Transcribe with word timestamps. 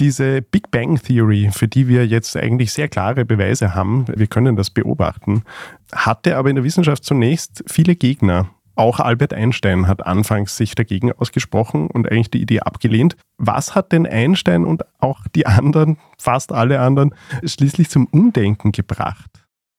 Diese 0.00 0.42
Big 0.42 0.70
Bang 0.72 1.00
Theory, 1.00 1.50
für 1.52 1.68
die 1.68 1.86
wir 1.86 2.06
jetzt 2.06 2.36
eigentlich 2.36 2.72
sehr 2.72 2.88
klare 2.88 3.24
Beweise 3.24 3.74
haben, 3.74 4.06
wir 4.08 4.26
können 4.26 4.56
das 4.56 4.70
beobachten, 4.70 5.44
hatte 5.94 6.36
aber 6.36 6.50
in 6.50 6.56
der 6.56 6.64
Wissenschaft 6.64 7.04
zunächst 7.04 7.62
viele 7.68 7.94
Gegner. 7.94 8.50
Auch 8.74 9.00
Albert 9.00 9.34
Einstein 9.34 9.86
hat 9.86 10.04
anfangs 10.04 10.56
sich 10.56 10.74
dagegen 10.74 11.12
ausgesprochen 11.12 11.86
und 11.88 12.10
eigentlich 12.10 12.30
die 12.30 12.42
Idee 12.42 12.60
abgelehnt. 12.60 13.16
Was 13.38 13.74
hat 13.74 13.92
denn 13.92 14.06
Einstein 14.06 14.64
und 14.64 14.82
auch 14.98 15.20
die 15.34 15.46
anderen, 15.46 15.98
fast 16.18 16.52
alle 16.52 16.80
anderen, 16.80 17.14
schließlich 17.44 17.90
zum 17.90 18.06
Umdenken 18.06 18.72
gebracht? 18.72 19.30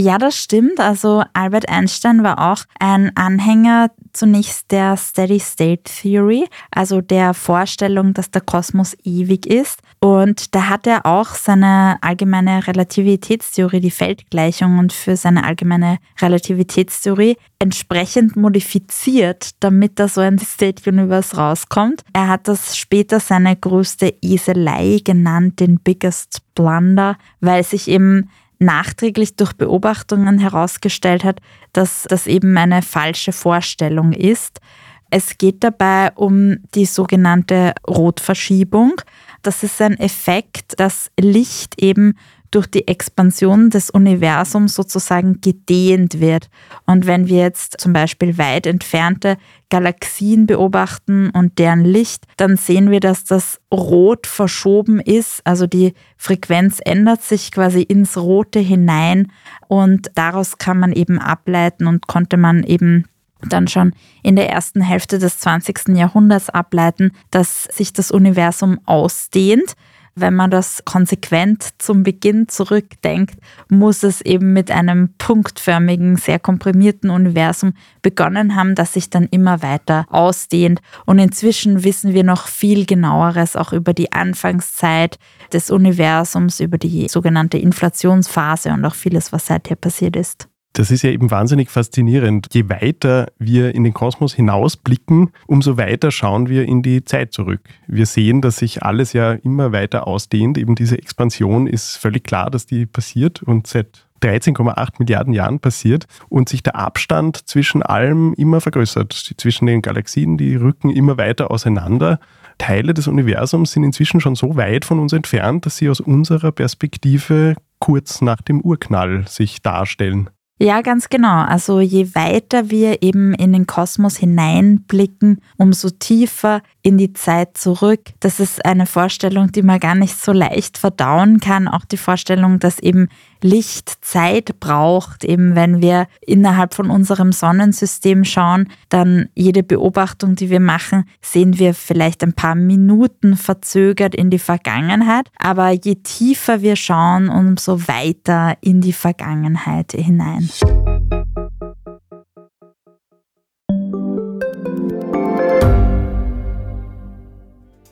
Ja, 0.00 0.16
das 0.16 0.36
stimmt. 0.36 0.78
Also 0.78 1.24
Albert 1.32 1.68
Einstein 1.68 2.22
war 2.22 2.52
auch 2.52 2.62
ein 2.78 3.16
Anhänger 3.16 3.90
zunächst 4.12 4.70
der 4.70 4.96
Steady 4.96 5.40
State 5.40 5.82
Theory, 6.00 6.46
also 6.70 7.00
der 7.00 7.34
Vorstellung, 7.34 8.14
dass 8.14 8.30
der 8.30 8.42
Kosmos 8.42 8.96
ewig 9.02 9.46
ist. 9.46 9.80
Und 9.98 10.54
da 10.54 10.68
hat 10.68 10.86
er 10.86 11.04
auch 11.04 11.34
seine 11.34 11.98
allgemeine 12.00 12.64
Relativitätstheorie, 12.64 13.80
die 13.80 13.90
Feldgleichung 13.90 14.78
und 14.78 14.92
für 14.92 15.16
seine 15.16 15.42
allgemeine 15.42 15.98
Relativitätstheorie 16.20 17.36
entsprechend 17.58 18.36
modifiziert, 18.36 19.50
damit 19.58 19.98
da 19.98 20.06
so 20.06 20.20
ein 20.20 20.38
State 20.38 20.88
Universe 20.88 21.36
rauskommt. 21.36 22.04
Er 22.12 22.28
hat 22.28 22.46
das 22.46 22.76
später 22.76 23.18
seine 23.18 23.56
größte 23.56 24.14
Eselei 24.22 25.00
genannt, 25.02 25.58
den 25.58 25.80
Biggest 25.80 26.42
Blunder, 26.54 27.18
weil 27.40 27.64
sich 27.64 27.88
eben 27.88 28.30
nachträglich 28.58 29.36
durch 29.36 29.52
Beobachtungen 29.52 30.38
herausgestellt 30.38 31.24
hat, 31.24 31.40
dass 31.72 32.04
das 32.08 32.26
eben 32.26 32.56
eine 32.56 32.82
falsche 32.82 33.32
Vorstellung 33.32 34.12
ist. 34.12 34.60
Es 35.10 35.38
geht 35.38 35.64
dabei 35.64 36.12
um 36.14 36.58
die 36.74 36.84
sogenannte 36.84 37.72
Rotverschiebung. 37.86 39.00
Das 39.42 39.62
ist 39.62 39.80
ein 39.80 39.98
Effekt, 39.98 40.78
dass 40.80 41.10
Licht 41.18 41.80
eben 41.80 42.14
durch 42.50 42.66
die 42.66 42.88
Expansion 42.88 43.70
des 43.70 43.90
Universums 43.90 44.74
sozusagen 44.74 45.40
gedehnt 45.40 46.20
wird. 46.20 46.48
Und 46.86 47.06
wenn 47.06 47.28
wir 47.28 47.38
jetzt 47.38 47.80
zum 47.80 47.92
Beispiel 47.92 48.38
weit 48.38 48.66
entfernte 48.66 49.36
Galaxien 49.70 50.46
beobachten 50.46 51.30
und 51.30 51.58
deren 51.58 51.84
Licht, 51.84 52.24
dann 52.36 52.56
sehen 52.56 52.90
wir, 52.90 53.00
dass 53.00 53.24
das 53.24 53.60
Rot 53.72 54.26
verschoben 54.26 54.98
ist. 55.00 55.42
Also 55.44 55.66
die 55.66 55.92
Frequenz 56.16 56.80
ändert 56.84 57.22
sich 57.22 57.52
quasi 57.52 57.82
ins 57.82 58.16
Rote 58.16 58.60
hinein 58.60 59.30
und 59.68 60.10
daraus 60.14 60.58
kann 60.58 60.78
man 60.78 60.92
eben 60.92 61.18
ableiten 61.18 61.86
und 61.86 62.06
konnte 62.06 62.36
man 62.36 62.64
eben 62.64 63.04
dann 63.42 63.68
schon 63.68 63.92
in 64.22 64.36
der 64.36 64.50
ersten 64.50 64.80
Hälfte 64.80 65.18
des 65.18 65.38
20. 65.38 65.88
Jahrhunderts 65.96 66.50
ableiten, 66.50 67.12
dass 67.30 67.64
sich 67.64 67.92
das 67.92 68.10
Universum 68.10 68.80
ausdehnt 68.84 69.76
wenn 70.20 70.34
man 70.34 70.50
das 70.50 70.84
konsequent 70.84 71.68
zum 71.78 72.02
Beginn 72.02 72.48
zurückdenkt, 72.48 73.38
muss 73.68 74.02
es 74.02 74.20
eben 74.20 74.52
mit 74.52 74.70
einem 74.70 75.14
punktförmigen, 75.18 76.16
sehr 76.16 76.38
komprimierten 76.38 77.10
Universum 77.10 77.74
begonnen 78.02 78.54
haben, 78.56 78.74
das 78.74 78.94
sich 78.94 79.10
dann 79.10 79.26
immer 79.30 79.62
weiter 79.62 80.06
ausdehnt. 80.10 80.80
Und 81.06 81.18
inzwischen 81.18 81.84
wissen 81.84 82.14
wir 82.14 82.24
noch 82.24 82.46
viel 82.46 82.86
genaueres 82.86 83.56
auch 83.56 83.72
über 83.72 83.94
die 83.94 84.12
Anfangszeit 84.12 85.18
des 85.52 85.70
Universums, 85.70 86.60
über 86.60 86.78
die 86.78 87.08
sogenannte 87.08 87.58
Inflationsphase 87.58 88.70
und 88.70 88.84
auch 88.84 88.94
vieles, 88.94 89.32
was 89.32 89.46
seither 89.46 89.76
passiert 89.76 90.16
ist. 90.16 90.48
Das 90.72 90.90
ist 90.90 91.02
ja 91.02 91.10
eben 91.10 91.30
wahnsinnig 91.30 91.70
faszinierend. 91.70 92.48
Je 92.52 92.68
weiter 92.68 93.26
wir 93.38 93.74
in 93.74 93.84
den 93.84 93.94
Kosmos 93.94 94.34
hinausblicken, 94.34 95.30
umso 95.46 95.76
weiter 95.76 96.10
schauen 96.10 96.48
wir 96.48 96.64
in 96.66 96.82
die 96.82 97.04
Zeit 97.04 97.32
zurück. 97.32 97.62
Wir 97.86 98.06
sehen, 98.06 98.40
dass 98.42 98.58
sich 98.58 98.82
alles 98.82 99.12
ja 99.12 99.32
immer 99.32 99.72
weiter 99.72 100.06
ausdehnt. 100.06 100.56
Eben 100.56 100.74
diese 100.74 100.98
Expansion 100.98 101.66
ist 101.66 101.96
völlig 101.96 102.24
klar, 102.24 102.50
dass 102.50 102.66
die 102.66 102.86
passiert 102.86 103.42
und 103.42 103.66
seit 103.66 104.08
13,8 104.22 104.94
Milliarden 104.98 105.32
Jahren 105.32 105.60
passiert 105.60 106.06
und 106.28 106.48
sich 106.48 106.62
der 106.62 106.76
Abstand 106.76 107.48
zwischen 107.48 107.82
allem 107.82 108.34
immer 108.34 108.60
vergrößert. 108.60 109.12
Zwischen 109.36 109.66
den 109.66 109.82
Galaxien, 109.82 110.36
die 110.38 110.56
rücken 110.56 110.90
immer 110.90 111.18
weiter 111.18 111.50
auseinander. 111.50 112.18
Teile 112.58 112.94
des 112.94 113.06
Universums 113.06 113.72
sind 113.72 113.84
inzwischen 113.84 114.20
schon 114.20 114.34
so 114.34 114.56
weit 114.56 114.84
von 114.84 114.98
uns 114.98 115.12
entfernt, 115.12 115.66
dass 115.66 115.76
sie 115.76 115.88
aus 115.88 116.00
unserer 116.00 116.52
Perspektive 116.52 117.54
kurz 117.78 118.20
nach 118.20 118.42
dem 118.42 118.60
Urknall 118.60 119.26
sich 119.28 119.62
darstellen. 119.62 120.30
Ja, 120.60 120.80
ganz 120.80 121.08
genau. 121.08 121.42
Also 121.42 121.80
je 121.80 122.14
weiter 122.16 122.68
wir 122.70 123.02
eben 123.02 123.32
in 123.32 123.52
den 123.52 123.66
Kosmos 123.66 124.16
hineinblicken, 124.16 125.40
umso 125.56 125.90
tiefer 125.90 126.62
in 126.88 126.96
die 126.96 127.12
Zeit 127.12 127.58
zurück. 127.58 128.00
Das 128.20 128.40
ist 128.40 128.64
eine 128.64 128.86
Vorstellung, 128.86 129.52
die 129.52 129.60
man 129.60 129.78
gar 129.78 129.94
nicht 129.94 130.16
so 130.16 130.32
leicht 130.32 130.78
verdauen 130.78 131.38
kann. 131.38 131.68
Auch 131.68 131.84
die 131.84 131.98
Vorstellung, 131.98 132.58
dass 132.60 132.78
eben 132.78 133.08
Licht 133.42 133.98
Zeit 134.00 134.58
braucht, 134.58 135.22
eben 135.22 135.54
wenn 135.54 135.82
wir 135.82 136.06
innerhalb 136.22 136.72
von 136.72 136.88
unserem 136.90 137.32
Sonnensystem 137.32 138.24
schauen, 138.24 138.68
dann 138.88 139.28
jede 139.34 139.62
Beobachtung, 139.62 140.34
die 140.34 140.48
wir 140.48 140.60
machen, 140.60 141.04
sehen 141.20 141.58
wir 141.58 141.74
vielleicht 141.74 142.24
ein 142.24 142.32
paar 142.32 142.54
Minuten 142.54 143.36
verzögert 143.36 144.14
in 144.14 144.30
die 144.30 144.38
Vergangenheit. 144.38 145.28
Aber 145.38 145.70
je 145.70 145.96
tiefer 145.96 146.62
wir 146.62 146.76
schauen, 146.76 147.28
umso 147.28 147.86
weiter 147.86 148.56
in 148.62 148.80
die 148.80 148.94
Vergangenheit 148.94 149.92
hinein. 149.92 150.48